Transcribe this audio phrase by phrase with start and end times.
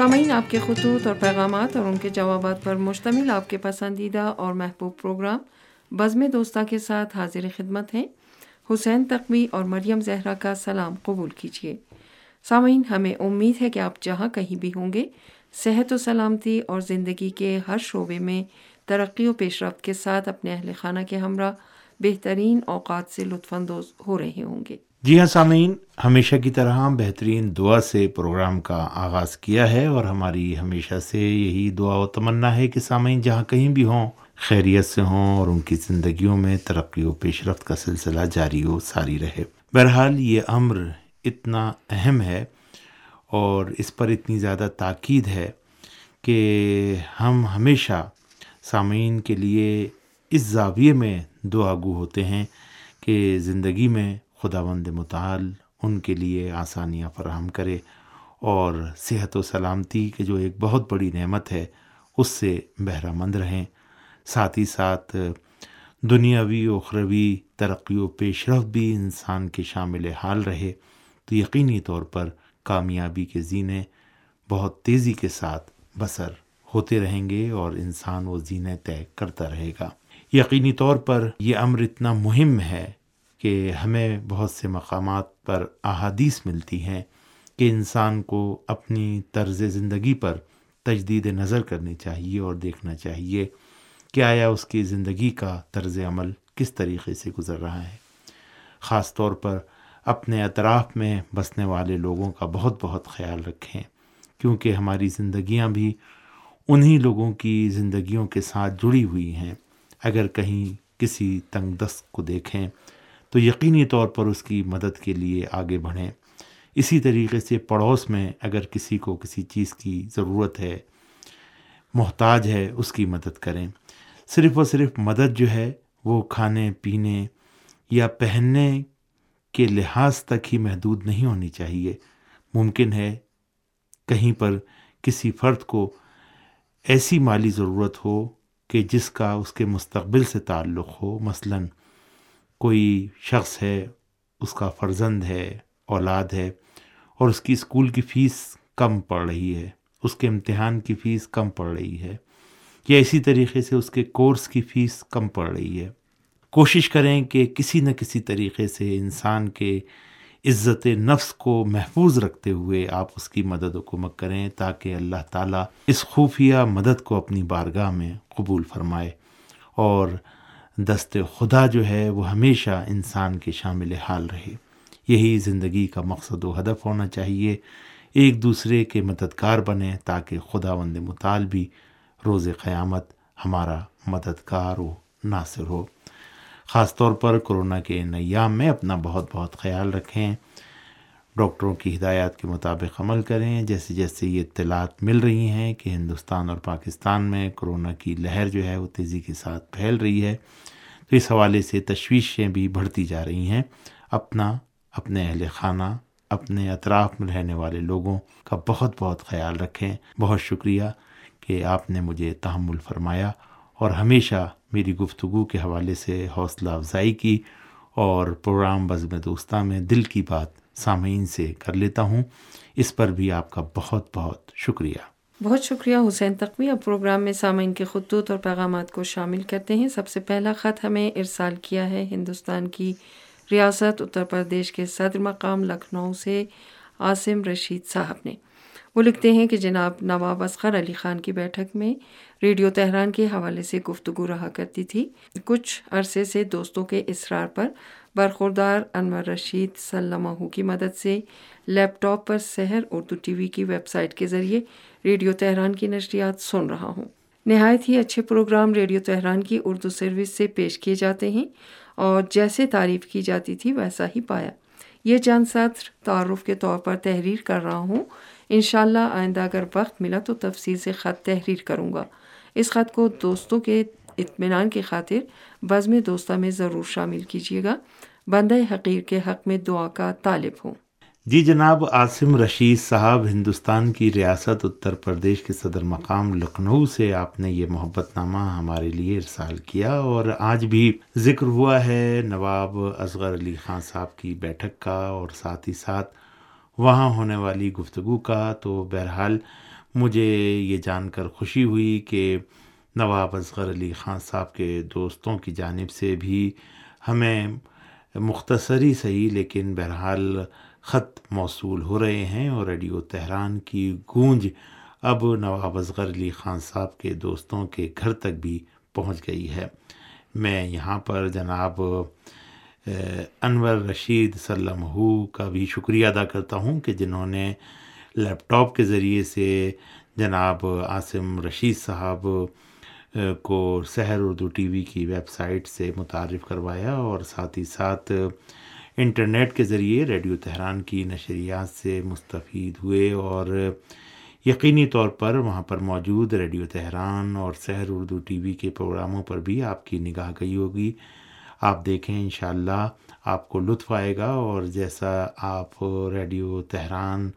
[0.00, 4.18] سامعین، آپ کے خطوط اور پیغامات اور ان کے جوابات پر مشتمل آپ کے پسندیدہ
[4.18, 5.38] اور محبوب پروگرام
[5.90, 8.06] بزم دوستہ کے ساتھ حاضر خدمت ہیں۔
[8.70, 11.76] حسین تقوی اور مریم زہرا کا سلام قبول کیجیے۔
[12.44, 15.06] سامعین، ہمیں امید ہے کہ آپ جہاں کہیں بھی ہوں گے،
[15.64, 18.44] صحت و سلامتی اور زندگی کے ہر شعبے میں
[18.86, 21.52] ترقی و پیش رفت کے ساتھ اپنے اہل خانہ کے ہمراہ
[22.00, 26.88] بہترین اوقات سے لطف اندوز ہو رہے ہوں گے۔ جی ہاں سامعین، ہمیشہ کی طرح
[26.88, 32.06] بہترین دعا سے پروگرام کا آغاز کیا ہے اور ہماری ہمیشہ سے یہی دعا و
[32.06, 36.36] تمنا ہے کہ سامعین، جہاں کہیں بھی ہوں، خیریت سے ہوں اور ان کی زندگیوں
[36.36, 40.76] میں ترقی و پیش رفت کا سلسلہ جاری و ساری رہے۔ بہرحال، یہ امر
[41.24, 42.44] اتنا اہم ہے
[43.26, 45.50] اور اس پر اتنی زیادہ تاکید ہے
[46.22, 48.08] کہ ہم ہمیشہ
[48.62, 49.88] سامعین کے لیے
[50.30, 52.44] اس زاویے میں دعا گو ہوتے ہیں
[53.00, 55.52] کہ زندگی میں خداوند متعال
[55.82, 57.78] ان کے لیے آسانیاں فراہم کرے
[58.40, 61.66] اور صحت و سلامتی کے جو ایک بہت بڑی نعمت ہے،
[62.18, 63.64] اس سے بہرہ مند رہیں۔
[64.24, 65.16] ساتھ ہی ساتھ،
[66.02, 70.72] دنیاوی اخروی ترقی و پیش رفت بھی انسان کے شامل حال رہے۔
[71.24, 72.28] تو یقینی طور پر
[72.62, 73.82] کامیابی کے زینے
[74.48, 76.28] بہت تیزی کے ساتھ بسر
[76.74, 79.90] ہوتے رہیں گے اور انسان وہ زینے طے کرتا رہے گا۔
[80.32, 82.92] یقینی طور پر یہ امر اتنا مہم ہے
[83.40, 87.02] کہ ہمیں بہت سے مقامات پر احادیث ملتی ہیں
[87.58, 90.36] کہ انسان کو اپنی طرز زندگی پر
[90.82, 93.48] تجدید نظر کرنی چاہیے اور دیکھنا چاہیے
[94.14, 97.96] کہ آیا اس کی زندگی کا طرز عمل کس طریقے سے گزر رہا ہے۔
[98.80, 99.58] خاص طور پر
[100.04, 103.82] اپنے اطراف میں بسنے والے لوگوں کا بہت بہت خیال رکھیں،
[104.38, 105.94] کیونکہ ہماری زندگیاں بھی
[106.68, 109.54] انہی لوگوں کی زندگیوں کے ساتھ جڑی ہوئی ہیں۔
[110.04, 112.68] اگر کہیں کسی تنگ دست کو دیکھیں
[113.30, 116.10] تو یقینی طور پر اس کی مدد کے لیے آگے بڑھیں۔
[116.74, 120.78] اسی طریقے سے پڑوس میں اگر کسی کو کسی چیز کی ضرورت ہے،
[121.94, 123.68] محتاج ہے، اس کی مدد کریں۔
[124.26, 125.72] صرف اور صرف مدد جو ہے،
[126.04, 127.26] وہ کھانے، پینے
[127.90, 128.82] یا پہننے
[129.52, 131.94] کے لحاظ تک ہی محدود نہیں ہونی چاہیے۔
[132.54, 133.16] ممکن ہے
[134.08, 134.58] کہیں پر
[135.02, 135.94] کسی فرد کو
[136.88, 138.28] ایسی مالی ضرورت ہو
[138.68, 141.66] کہ جس کا اس کے مستقبل سے تعلق ہو۔ مثلاً
[142.60, 143.86] کوئی شخص ہے،
[144.40, 146.50] اس کا فرزند ہے، اولاد ہے،
[147.20, 148.34] اور اس کی اسکول کی فیس
[148.76, 149.68] کم پڑ رہی ہے،
[150.02, 152.16] اس کے امتحان کی فیس کم پڑ رہی ہے،
[152.88, 155.88] یا اسی طریقے سے اس کے کورس کی فیس کم پڑ رہی ہے۔
[156.52, 159.78] کوشش کریں کہ کسی نہ کسی طریقے سے انسان کے
[160.44, 165.22] عزت نفس کو محفوظ رکھتے ہوئے آپ اس کی مدد و کمک کریں، تاکہ اللہ
[165.30, 169.10] تعالیٰ اس خفیہ مدد کو اپنی بارگاہ میں قبول فرمائے
[169.74, 170.08] اور
[170.88, 174.54] دست خدا جو ہے وہ ہمیشہ انسان کے شامل حال رہے۔
[175.08, 177.56] یہی زندگی کا مقصد و ہدف ہونا چاہیے۔
[178.12, 181.66] ایک دوسرے کے مددگار بنیں تاکہ خدا وند مطالبی
[182.26, 183.04] روز قیامت
[183.44, 185.86] ہمارا مددگار و ناصر ہو۔
[186.68, 190.34] خاص طور پر کرونا کے نیام میں اپنا بہت بہت خیال رکھیں۔
[191.36, 195.90] ڈاکٹروں کی ہدایات کے مطابق عمل کریں، جیسے جیسے یہ اطلاعات مل رہی ہیں کہ
[195.90, 200.26] ہندوستان اور پاکستان میں کرونا کی لہر جو ہے وہ تیزی کے ساتھ پھیل رہی
[200.26, 200.36] ہے،
[201.10, 203.62] تو اس حوالے سے تشویشیں بھی بڑھتی جا رہی ہیں۔
[204.10, 204.58] اپنا،
[204.92, 205.96] اپنے اہل خانہ،
[206.30, 210.82] اپنے اطراف میں رہنے والے لوگوں کا بہت بہت خیال رکھیں۔ بہت شکریہ
[211.40, 213.30] کہ آپ نے مجھے تحمل فرمایا
[213.78, 217.38] اور ہمیشہ میری گفتگو کے حوالے سے حوصلہ افزائی کی
[217.94, 222.22] اور پروگرام بزم دوستہ میں دل کی بات سامعین سے کر لیتا ہوں۔
[222.76, 227.32] اس پر بھی آپ کا بہت بہت شکریہ۔ بہت شکریہ حسین تقوی۔ اب پروگرام میں
[227.32, 231.54] سامعین کے خطوط اور پیغامات کو شامل کرتے ہیں۔ سب سے پہلا خط ہمیں ارسال
[231.62, 232.92] کیا ہے۔ ہندوستان کی
[233.52, 236.44] ریاست اتر پردیش کے صدر مقام لکھنؤ سے
[236.98, 238.34] عاصم رشید صاحب نے۔
[238.94, 241.94] وہ لکھتے ہیں کہ جناب نواب اصغر علی خان کی بیٹھک میں
[242.42, 245.08] ریڈیو تہران کے حوالے سے گفتگو رہا کرتی تھی۔
[245.44, 247.68] کچھ عرصے سے دوستوں کے اصرار پر
[248.16, 251.20] برخوردار انور رشید سلمہ کی مدد سے
[251.66, 254.60] لیپ ٹاپ پر سحر اردو ٹی وی کی ویب سائٹ کے ذریعے
[255.04, 257.04] ریڈیو تہران کی نشریات سن رہا ہوں۔
[257.46, 261.44] نہایت ہی اچھے پروگرام ریڈیو تہران کی اردو سروس سے پیش کیے جاتے ہیں
[261.94, 264.50] اور جیسے تعریف کی جاتی تھی ویسا ہی پایا۔
[265.04, 268.04] یہ چند ساتھ تعارف کے طور پر تحریر کر رہا ہوں۔
[268.48, 272.04] انشاءاللہ آئندہ اگر وقت ملا تو تفصیل سے خط تحریر کروں گا۔
[272.54, 273.84] اس خط کو دوستوں کے
[274.18, 275.18] اطمینان کی خاطر
[275.62, 277.76] بزم دوستہ میں ضرور شامل کیجیے گا۔
[278.26, 280.74] بندہ حقیر کے حق میں دعا کا طالب ہوں۔
[281.26, 287.14] جی جناب، عاصم رشید صاحب ہندوستان کی ریاست اتر پردیش کے صدر مقام لکھنؤ سے
[287.14, 292.22] آپ نے یہ محبت نامہ ہمارے لیے ارسال کیا اور آج بھی ذکر ہوا ہے۔
[292.24, 296.14] نواب اصغر علی خان صاحب کی بیٹھک کا اور ساتھ ہی ساتھ
[296.78, 299.38] وہاں ہونے والی گفتگو کا۔ تو بہرحال
[299.94, 300.28] مجھے
[300.60, 302.38] یہ جان کر خوشی ہوئی کہ
[302.96, 306.50] نواب اصغر علی خان صاحب کے دوستوں کی جانب سے بھی
[307.08, 307.46] ہمیں
[308.14, 310.44] مختصری صحیح، لیکن بہرحال
[310.82, 314.48] خط موصول ہو رہے ہیں اور ریڈیو تہران کی گونج
[315.02, 318.58] اب نواب اصغر علی خان صاحب کے دوستوں کے گھر تک بھی
[318.94, 319.66] پہنچ گئی ہے۔
[320.34, 321.80] میں یہاں پر جناب
[323.42, 324.84] انور رشید سلم
[325.26, 327.52] کا بھی شکریہ ادا کرتا ہوں کہ جنہوں نے
[328.14, 329.70] لیپ ٹاپ کے ذریعے سے
[330.16, 332.26] جناب عاصم رشید صاحب
[333.42, 338.12] کو سحر اردو ٹی وی کی ویب سائٹ سے متعارف کروایا اور ساتھ ہی ساتھ
[338.96, 343.46] انٹرنیٹ کے ذریعے ریڈیو تہران کی نشریات سے مستفید ہوئے اور
[344.44, 349.22] یقینی طور پر وہاں پر موجود ریڈیو تہران اور سحر اردو ٹی وی کے پروگراموں
[349.22, 350.92] پر بھی آپ کی نگاہ گئی ہوگی۔
[351.60, 352.88] آپ دیکھیں انشاءاللہ
[353.24, 357.30] آپ کو لطف آئے گا اور جیسا آپ ریڈیو تہران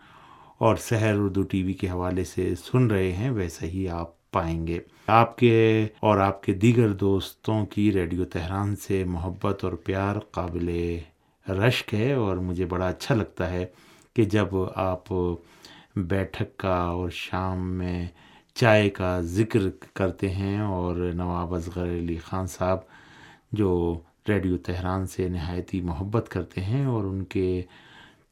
[0.58, 4.66] اور سحر اردو ٹی وی کے حوالے سے سن رہے ہیں، ویسا ہی آپ پائیں
[4.68, 10.16] گے۔ آپ کے اور آپ کے دیگر دوستوں کی ریڈیو تہران سے محبت اور پیار
[10.32, 10.70] قابل
[11.48, 13.66] رشک ہے اور مجھے بڑا اچھا لگتا ہے
[14.16, 15.14] کہ جب آپ
[15.96, 18.06] بیٹھک کا اور شام میں
[18.56, 19.60] چائے کا ذکر
[19.94, 22.80] کرتے ہیں اور نواب اصغر علی خان صاحب
[23.52, 23.70] جو
[24.28, 27.62] ریڈیو تہران سے نہایت ہی محبت کرتے ہیں اور ان کے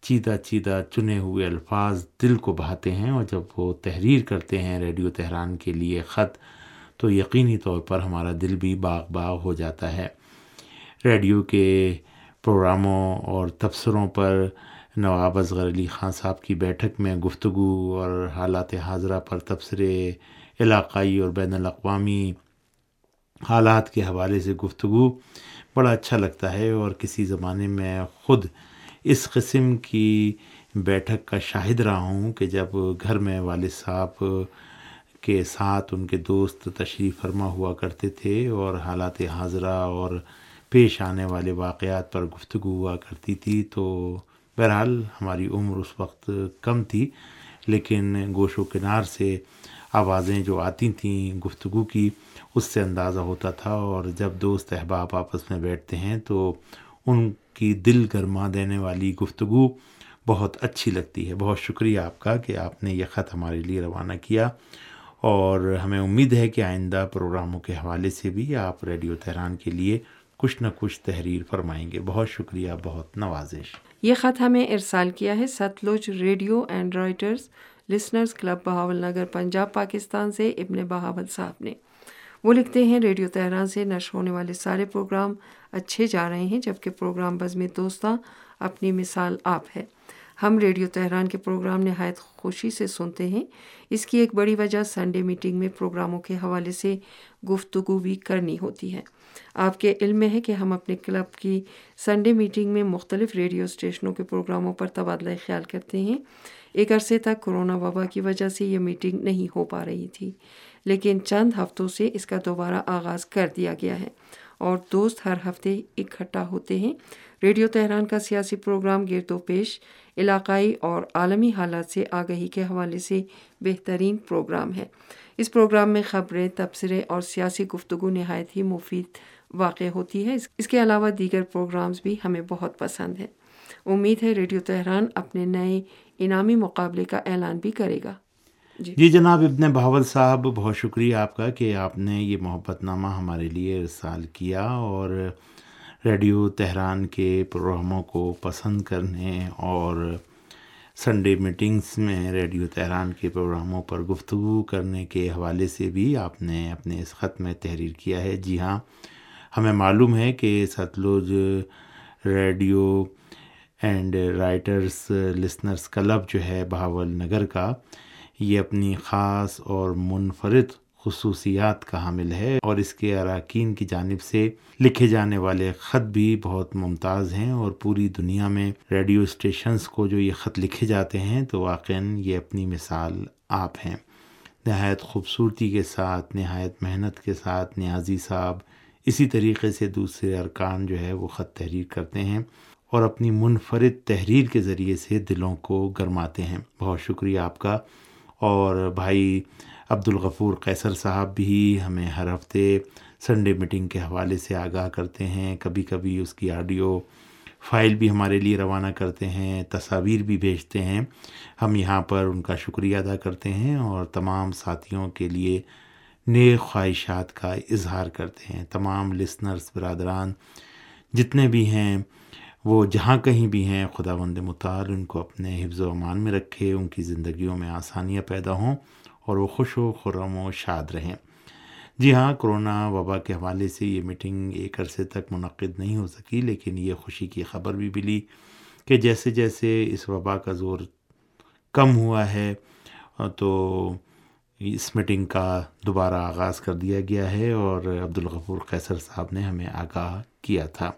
[0.01, 4.79] چیدہ چیدہ چنے ہوئے الفاظ دل کو بہاتے ہیں اور جب وہ تحریر کرتے ہیں
[4.79, 6.37] ریڈیو تہران کے لیے خط،
[6.97, 10.07] تو یقینی طور پر ہمارا دل بھی باغ باغ ہو جاتا ہے۔
[11.05, 11.95] ریڈیو کے
[12.43, 14.47] پروگراموں اور تبصروں پر
[14.97, 20.11] نواب اصغر علی خان صاحب کی بیٹھک میں گفتگو اور حالات حاضرہ پر تبصرے،
[20.59, 22.31] علاقائی اور بین الاقوامی
[23.49, 25.09] حالات کے حوالے سے گفتگو
[25.75, 28.45] بڑا اچھا لگتا ہے اور کسی زمانے میں خود
[29.05, 30.33] اس قسم کی
[30.75, 34.23] بیٹھک کا شاہد رہا ہوں کہ جب گھر میں والد صاحب
[35.21, 40.17] کے ساتھ ان کے دوست تشریف فرما ہوا کرتے تھے اور حالات حاضرہ اور
[40.71, 43.83] پیش آنے والے واقعات پر گفتگو ہوا کرتی تھی تو
[44.57, 46.29] بہرحال ہماری عمر اس وقت
[46.61, 47.09] کم تھی،
[47.67, 49.37] لیکن گوش و کنار سے
[49.93, 52.09] آوازیں جو آتی تھیں، گفتگو کی،
[52.55, 56.53] اس سے اندازہ ہوتا تھا اور جب دوست احباب آپس میں بیٹھتے ہیں تو
[57.05, 59.69] ان کی دل گرما دینے والی گفتگو
[60.27, 63.81] بہت اچھی لگتی ہے۔ بہت شکریہ آپ کا کہ آپ نے یہ خط ہمارے لیے
[63.81, 64.49] روانہ کیا۔
[65.21, 69.71] اور ہمیں امید ہے کہ آئندہ پروگراموں کے حوالے سے بھی آپ ریڈیو تہران کے
[69.71, 69.99] لیے
[70.37, 75.37] کچھ نہ کچھ تحریر فرمائیں گے۔ بہت شکریہ، بہت نوازش۔ یہ خط ہمیں ارسال کیا
[75.37, 77.49] ہے Sutlej radio and writers
[77.89, 81.73] listeners club Bahawal Nagar, Punjab, Pakistan سے ابن بہاول صاحب نے۔
[82.43, 85.33] وہ لکھتے ہیں، ریڈیو تہران سے نشر ہونے والے سارے پروگرام
[85.71, 88.17] اچھے جا رہے ہیں، جبکہ پروگرام بزم دوستاں،
[88.59, 89.85] اپنی مثال آپ ہے۔
[90.43, 93.43] ہم ریڈیو تہران کے پروگرام نہایت خوشی سے سنتے ہیں۔
[93.89, 96.95] اس کی ایک بڑی وجہ سنڈے میٹنگ میں پروگراموں کے حوالے سے
[97.49, 99.01] گفتگو بھی کرنی ہوتی ہے۔
[99.53, 101.61] آپ کے علم میں ہے کہ ہم اپنے کلب کی
[101.97, 106.17] سنڈے میٹنگ میں مختلف ریڈیو اسٹیشنوں کے پروگراموں پر تبادلہ خیال کرتے ہیں۔
[106.73, 110.31] ایک عرصے تک کرونا وبا کی وجہ سے یہ میٹنگ نہیں ہو پا رہی تھی،
[110.85, 114.09] لیکن چند ہفتوں سے اس کا دوبارہ آغاز کر دیا گیا ہے۔
[114.61, 116.93] اور دوست ہر ہفتے اکٹھا ہوتے ہیں۔
[117.43, 119.79] ریڈیو تہران کا سیاسی پروگرام گرد و پیش،
[120.17, 123.21] علاقائی اور عالمی حالات سے آگہی کے حوالے سے
[123.61, 124.85] بہترین پروگرام ہے۔
[125.37, 129.05] اس پروگرام میں خبریں، تبصرے اور سیاسی گفتگو نہایت ہی مفید
[129.53, 133.27] واقع ہوتی ہے۔ اس کے علاوہ دیگر پروگرامز بھی ہمیں بہت پسند ہیں۔
[133.85, 135.81] امید ہے ریڈیو تہران اپنے نئے
[136.19, 138.13] انعامی مقابلے کا اعلان بھی کرے گا۔
[138.81, 142.83] جی۔, جی۔ جناب ابن بہاول صاحب، بہت شکریہ آپ کا کہ آپ نے یہ محبت
[142.83, 145.09] نامہ ہمارے لیے ارسال کیا اور
[146.05, 150.15] ریڈیو تہران کے پروگراموں کو پسند کرنے اور
[150.95, 156.41] سنڈے میٹنگس میں ریڈیو تہران کے پروگراموں پر گفتگو کرنے کے حوالے سے بھی آپ
[156.41, 158.77] نے اپنے اس خط میں تحریر کیا ہے۔ جی ہاں
[159.57, 161.31] ہمیں معلوم ہے کہ Sutlej
[162.25, 163.03] radio
[163.81, 167.73] and writers listeners club جو ہے، بہاول نگر کا
[168.41, 170.65] یہ اپنی خاص اور منفرد
[171.05, 176.01] خصوصیات کا حامل ہے اور اس کے اراکین کی جانب سے لکھے جانے والے خط
[176.01, 180.87] بھی بہت ممتاز ہیں اور پوری دنیا میں ریڈیو اسٹیشنز کو جو یہ خط لکھے
[180.87, 183.95] جاتے ہیں تو واقع یہ اپنی مثال آپ ہیں۔
[184.65, 188.57] نہایت خوبصورتی کے ساتھ، نہایت محنت کے ساتھ نیازی صاحب
[189.05, 192.39] اسی طریقے سے دوسرے ارکان جو ہے وہ خط تحریر کرتے ہیں
[192.91, 197.77] اور اپنی منفرد تحریر کے ذریعے سے دلوں کو گرماتے ہیں۔ بہت شکریہ آپ کا۔
[198.41, 199.41] اور بھائی
[199.89, 202.79] عبد الغفور قیصر صاحب بھی ہمیں ہر ہفتے
[203.19, 206.99] سنڈے میٹنگ کے حوالے سے آگاہ کرتے ہیں۔ کبھی کبھی اس کی آڈیو
[207.69, 211.01] فائل بھی ہمارے لیے روانہ کرتے ہیں، تصاویر بھی بھیجتے ہیں۔
[211.61, 215.61] ہم یہاں پر ان کا شکریہ ادا کرتے ہیں اور تمام ساتھیوں کے لیے
[216.27, 220.33] نیک خواہشات کا اظہار کرتے ہیں۔ تمام لسنرس برادران،
[221.13, 221.97] جتنے بھی ہیں
[222.65, 226.31] وہ جہاں کہیں بھی ہیں خدا بند مطال ان کو اپنے حفظ و امان میں
[226.31, 228.75] رکھے، ان کی زندگیوں میں آسانیاں پیدا ہوں
[229.25, 231.15] اور وہ خوش و خرم و شاد رہیں۔
[231.99, 236.07] جی ہاں کرونا وبا کے حوالے سے یہ میٹنگ ایک عرصے تک منعقد نہیں ہو
[236.07, 238.19] سکی، لیکن یہ خوشی کی خبر بھی ملی
[238.87, 240.79] کہ جیسے جیسے اس وبا کا زور
[241.73, 242.53] کم ہوا ہے،
[243.37, 243.49] تو
[244.59, 249.67] اس میٹنگ کا دوبارہ آغاز کر دیا گیا ہے اور عبدالغفور قیصر صاحب نے ہمیں
[249.73, 250.91] آگاہ کیا تھا۔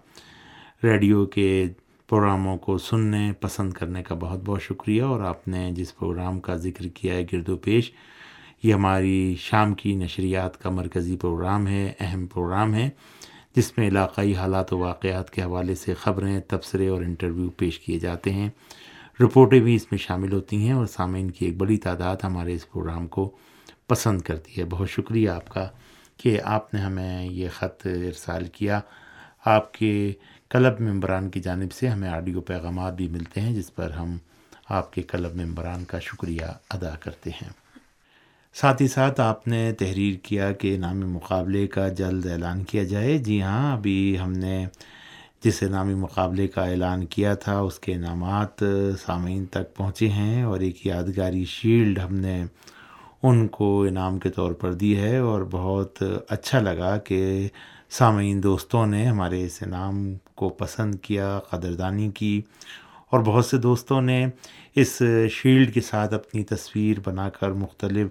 [0.84, 1.66] ریڈیو کے
[2.10, 6.56] پروگراموں کو سننے، پسند کرنے کا بہت بہت شکریہ۔ اور آپ نے جس پروگرام کا
[6.56, 7.92] ذکر کیا ہے گرد و پیش،
[8.64, 12.90] یہ ہماری شام کی نشریات کا مرکزی پروگرام ہے، اہم پروگرام ہے،
[13.56, 18.00] جس میں علاقائی حالات و واقعات کے حوالے سے خبریں، تبصرے اور انٹرویو پیش کیے
[18.00, 18.50] جاتے ہیں۔
[19.24, 22.72] رپورٹیں بھی اس میں شامل ہوتی ہیں اور سامعین کی ایک بڑی تعداد ہمارے اس
[22.72, 23.36] پروگرام کو
[23.88, 25.68] پسند کرتی ہے۔ بہت شکریہ آپ کا
[26.18, 28.80] کہ آپ نے ہمیں یہ خط ارسال کیا۔
[29.46, 30.14] آپ کے
[30.54, 34.18] کلب ممبران کی جانب سے ہمیں آڈیو پیغامات بھی ملتے ہیں، جس پر ہم
[34.70, 37.50] آپ کے کلب ممبران کا شکریہ ادا کرتے ہیں۔
[38.54, 43.18] ساتھ ہی ساتھ آپ نے تحریر کیا کہ نامی مقابلے کا جلد اعلان کیا جائے۔
[43.18, 44.66] جی ہاں ابھی ہم نے
[45.44, 48.64] جس نامی مقابلے کا اعلان کیا تھا، اس کے انعامات
[49.06, 52.44] سامعین تک پہنچے ہیں اور ایک یادگاری شیلڈ ہم نے
[53.24, 57.48] ان کو انعام کے طور پر دی ہے اور بہت اچھا لگا کہ
[57.98, 59.98] سامعین دوستوں نے ہمارے اس انعام
[60.36, 62.42] کو پسند کیا، قدردانی کی
[63.10, 64.26] اور بہت سے دوستوں نے
[64.76, 68.08] اس شیلڈ کے ساتھ اپنی تصویر بنا کر مختلف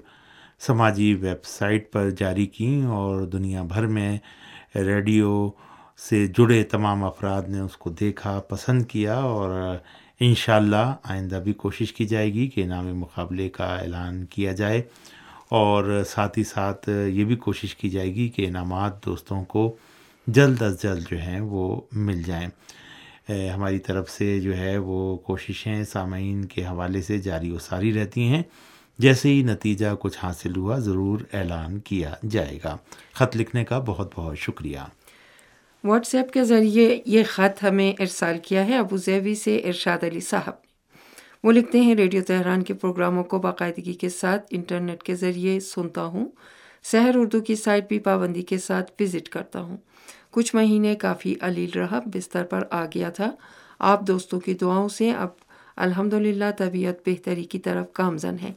[0.66, 4.18] سماجی ویب سائٹ پر جاری کیں اور دنیا بھر میں
[4.74, 5.50] ریڈیو
[6.08, 9.76] سے جڑے تمام افراد نے اس کو دیکھا، پسند کیا اور
[10.20, 14.82] انشاءاللہ آئندہ بھی کوشش کی جائے گی کہ نام مقابلے کا اعلان کیا جائے۔
[15.52, 19.76] اور ساتھ ہی ساتھ یہ بھی کوشش کی جائے گی کہ انعامات دوستوں کو
[20.26, 22.48] جلد از جلد جو ہیں وہ مل جائیں۔
[23.50, 28.22] ہماری طرف سے جو ہے وہ کوششیں سامعین کے حوالے سے جاری و ساری رہتی
[28.22, 28.42] ہیں۔
[28.98, 32.76] جیسے ہی نتیجہ کچھ حاصل ہوا، ضرور اعلان کیا جائے گا۔
[33.12, 34.78] خط لکھنے کا بہت بہت شکریہ۔
[35.84, 40.20] واٹس ایپ کے ذریعے یہ خط ہمیں ارسال کیا ہے۔ ابو ظہبی سے ارشاد علی
[40.20, 40.61] صاحب۔
[41.42, 46.04] وہ لکھتے ہیں، ریڈیو تہران کے پروگراموں کو باقاعدگی کے ساتھ انٹرنیٹ کے ذریعے سنتا
[46.04, 46.28] ہوں۔
[46.82, 49.76] سحر اردو کی سائٹ بھی پابندی کے ساتھ وزٹ کرتا ہوں۔
[50.30, 53.30] کچھ مہینے کافی علیل رہا، بستر پر آ گیا تھا۔
[53.78, 55.28] آپ دوستوں کی دعاؤں سے اب
[55.76, 58.52] الحمد للہ طبیعت بہتری کی طرف گامزن ہے۔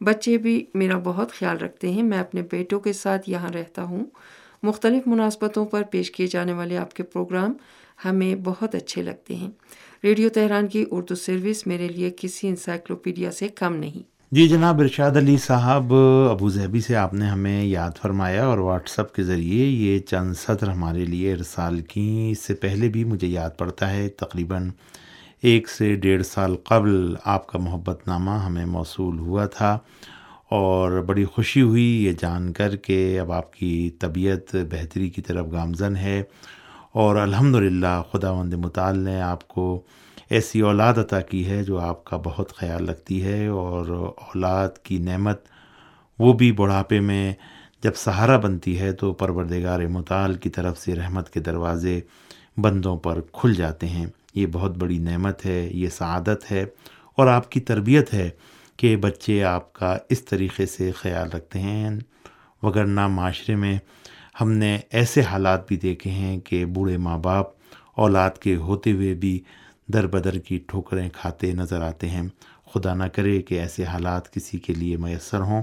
[0.00, 4.04] بچے بھی میرا بہت خیال رکھتے ہیں، میں اپنے بیٹوں کے ساتھ یہاں رہتا ہوں۔
[4.62, 7.52] مختلف مناسبتوں پر پیش کیے جانے والے آپ کے پروگرام
[8.04, 9.50] ہمیں بہت اچھے لگتے ہیں۔
[10.04, 14.02] ریڈیو تہران کی اردو سروس میرے لیے کسی انسائکلوپیڈیا سے کم نہیں۔
[14.32, 15.94] جی جناب، ارشاد علی صاحب،
[16.30, 20.34] ابو ظہبی سے آپ نے ہمیں یاد فرمایا اور واٹس اپ کے ذریعے یہ چند
[20.34, 24.70] سطر ہمارے لیے ارسال کی اس سے پہلے بھی مجھے یاد پڑتا ہے، تقریباً
[25.42, 29.78] ایک سے ڈیڑھ سال قبل آپ کا محبت نامہ ہمیں موصول ہوا تھا
[30.50, 35.46] اور بڑی خوشی ہوئی یہ جان کر کہ اب آپ کی طبیعت بہتری کی طرف
[35.52, 36.22] گامزن ہے۔
[36.92, 39.80] اور الحمد للہ خدا وند مطال نے آپ کو
[40.30, 44.98] ایسی اولاد عطا کی ہے جو آپ کا بہت خیال رکھتی ہے اور اولاد کی
[44.98, 45.40] نعمت
[46.18, 47.34] وہ بھی بڑھاپے میں
[47.82, 52.00] جب سہارا بنتی ہے تو پروردگار مطال کی طرف سے رحمت کے دروازے
[52.56, 56.64] بندوں پر کھل جاتے ہیں۔ یہ بہت بڑی نعمت ہے، یہ سعادت ہے
[57.16, 58.30] اور آپ کی تربیت ہے
[58.76, 61.90] کہ بچے آپ کا اس طریقے سے خیال رکھتے ہیں۔
[62.62, 63.78] وگرنہ معاشرے میں
[64.40, 67.46] ہم نے ایسے حالات بھی دیکھے ہیں کہ بوڑھے ماں باپ
[67.94, 69.40] اولاد کے ہوتے ہوئے بھی
[69.88, 72.28] در بدر کی ٹھوکریں کھاتے نظر آتے ہیں۔
[72.74, 75.62] خدا نہ کرے کہ ایسے حالات کسی کے لیے میسر ہوں۔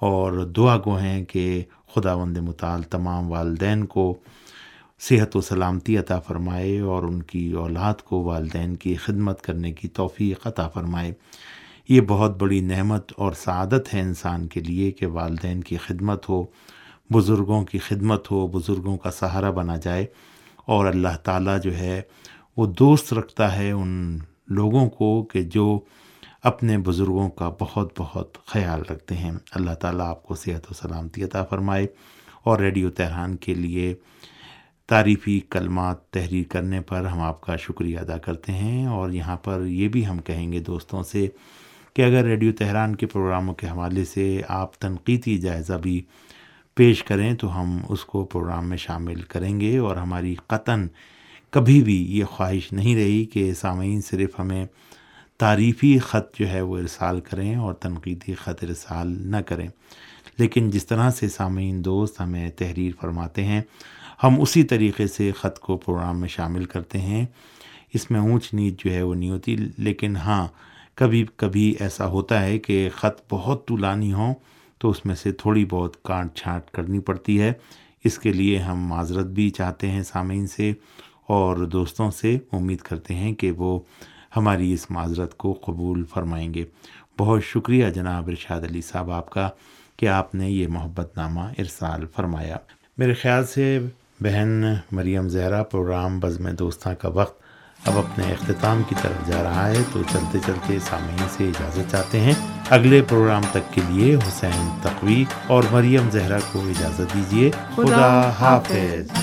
[0.00, 1.62] اور دعا گو ہیں کہ
[1.94, 4.14] خدا وند مطال تمام والدین کو
[5.00, 9.88] صحت و سلامتی عطا فرمائے اور ان کی اولاد کو والدین کی خدمت کرنے کی
[9.88, 11.12] توفیق عطا فرمائے۔
[11.88, 16.46] یہ بہت بڑی نعمت اور سعادت ہے انسان کے لیے کہ والدین کی خدمت ہو۔
[17.12, 20.06] بزرگوں کی خدمت ہو، بزرگوں کا سہارا بنا جائے
[20.56, 22.02] اور اللہ تعالیٰ جو ہے
[22.56, 25.80] وہ دوست رکھتا ہے ان لوگوں کو کہ جو
[26.42, 31.22] اپنے بزرگوں کا بہت بہت خیال رکھتے ہیں۔ اللہ تعالیٰ آپ کو صحت و سلامتی
[31.22, 31.86] عطا فرمائے
[32.44, 33.94] اور ریڈیو تہران کے لیے
[34.86, 39.66] تعریفی کلمات تحریر کرنے پر ہم آپ کا شکریہ ادا کرتے ہیں۔ اور یہاں پر
[39.66, 41.28] یہ بھی ہم کہیں گے دوستوں سے
[41.94, 46.02] کہ اگر ریڈیو تہران کے پروگراموں کے حوالے سے آپ تنقیدی جائزہ بھی
[46.74, 50.88] پیش کریں تو ہم اس کو پروگرام میں شامل کریں گے اور ہماری قطن
[51.50, 54.66] کبھی بھی یہ خواہش نہیں رہی کہ سامعین صرف ہمیں
[55.38, 59.68] تعریفی خط جو ہے وہ ارسال کریں اور تنقیدی خط ارسال نہ کریں۔
[60.38, 63.62] لیکن جس طرح سے سامعین دوست ہمیں تحریر فرماتے ہیں،
[64.22, 67.26] ہم اسی طریقے سے خط کو پروگرام میں شامل کرتے ہیں۔
[67.94, 70.48] اس میں اونچ نیچ جو ہے وہ نہیں ہوتی، لیکن ہاں
[70.94, 74.34] کبھی کبھی ایسا ہوتا ہے کہ خط بہت طولانی ہوں
[74.82, 77.52] تو اس میں سے تھوڑی بہت کانٹ چھانٹ کرنی پڑتی ہے۔
[78.04, 80.72] اس کے لیے ہم معذرت بھی چاہتے ہیں سامعین سے
[81.26, 83.80] اور دوستوں سے۔ امید کرتے ہیں کہ وہ
[84.36, 86.64] ہماری اس معذرت کو قبول فرمائیں گے۔
[87.18, 89.48] بہت شکریہ جناب ارشاد علی صاحب آپ کا
[89.96, 92.56] کہ آپ نے یہ محبت نامہ ارسال فرمایا۔
[92.98, 93.78] میرے خیال سے
[94.20, 94.62] بہن
[94.92, 97.42] مریم زہرا پروگرام بزم دوستاں کا وقت
[97.86, 102.20] اب اپنے اختتام کی طرف جا رہا ہے تو چلتے چلتے سامعین سے اجازت چاہتے
[102.20, 102.32] ہیں،
[102.70, 109.21] اگلے پروگرام تک کے لیے حسین تقوی اور مریم زہرا کو اجازت دیجیے خدا حافظ۔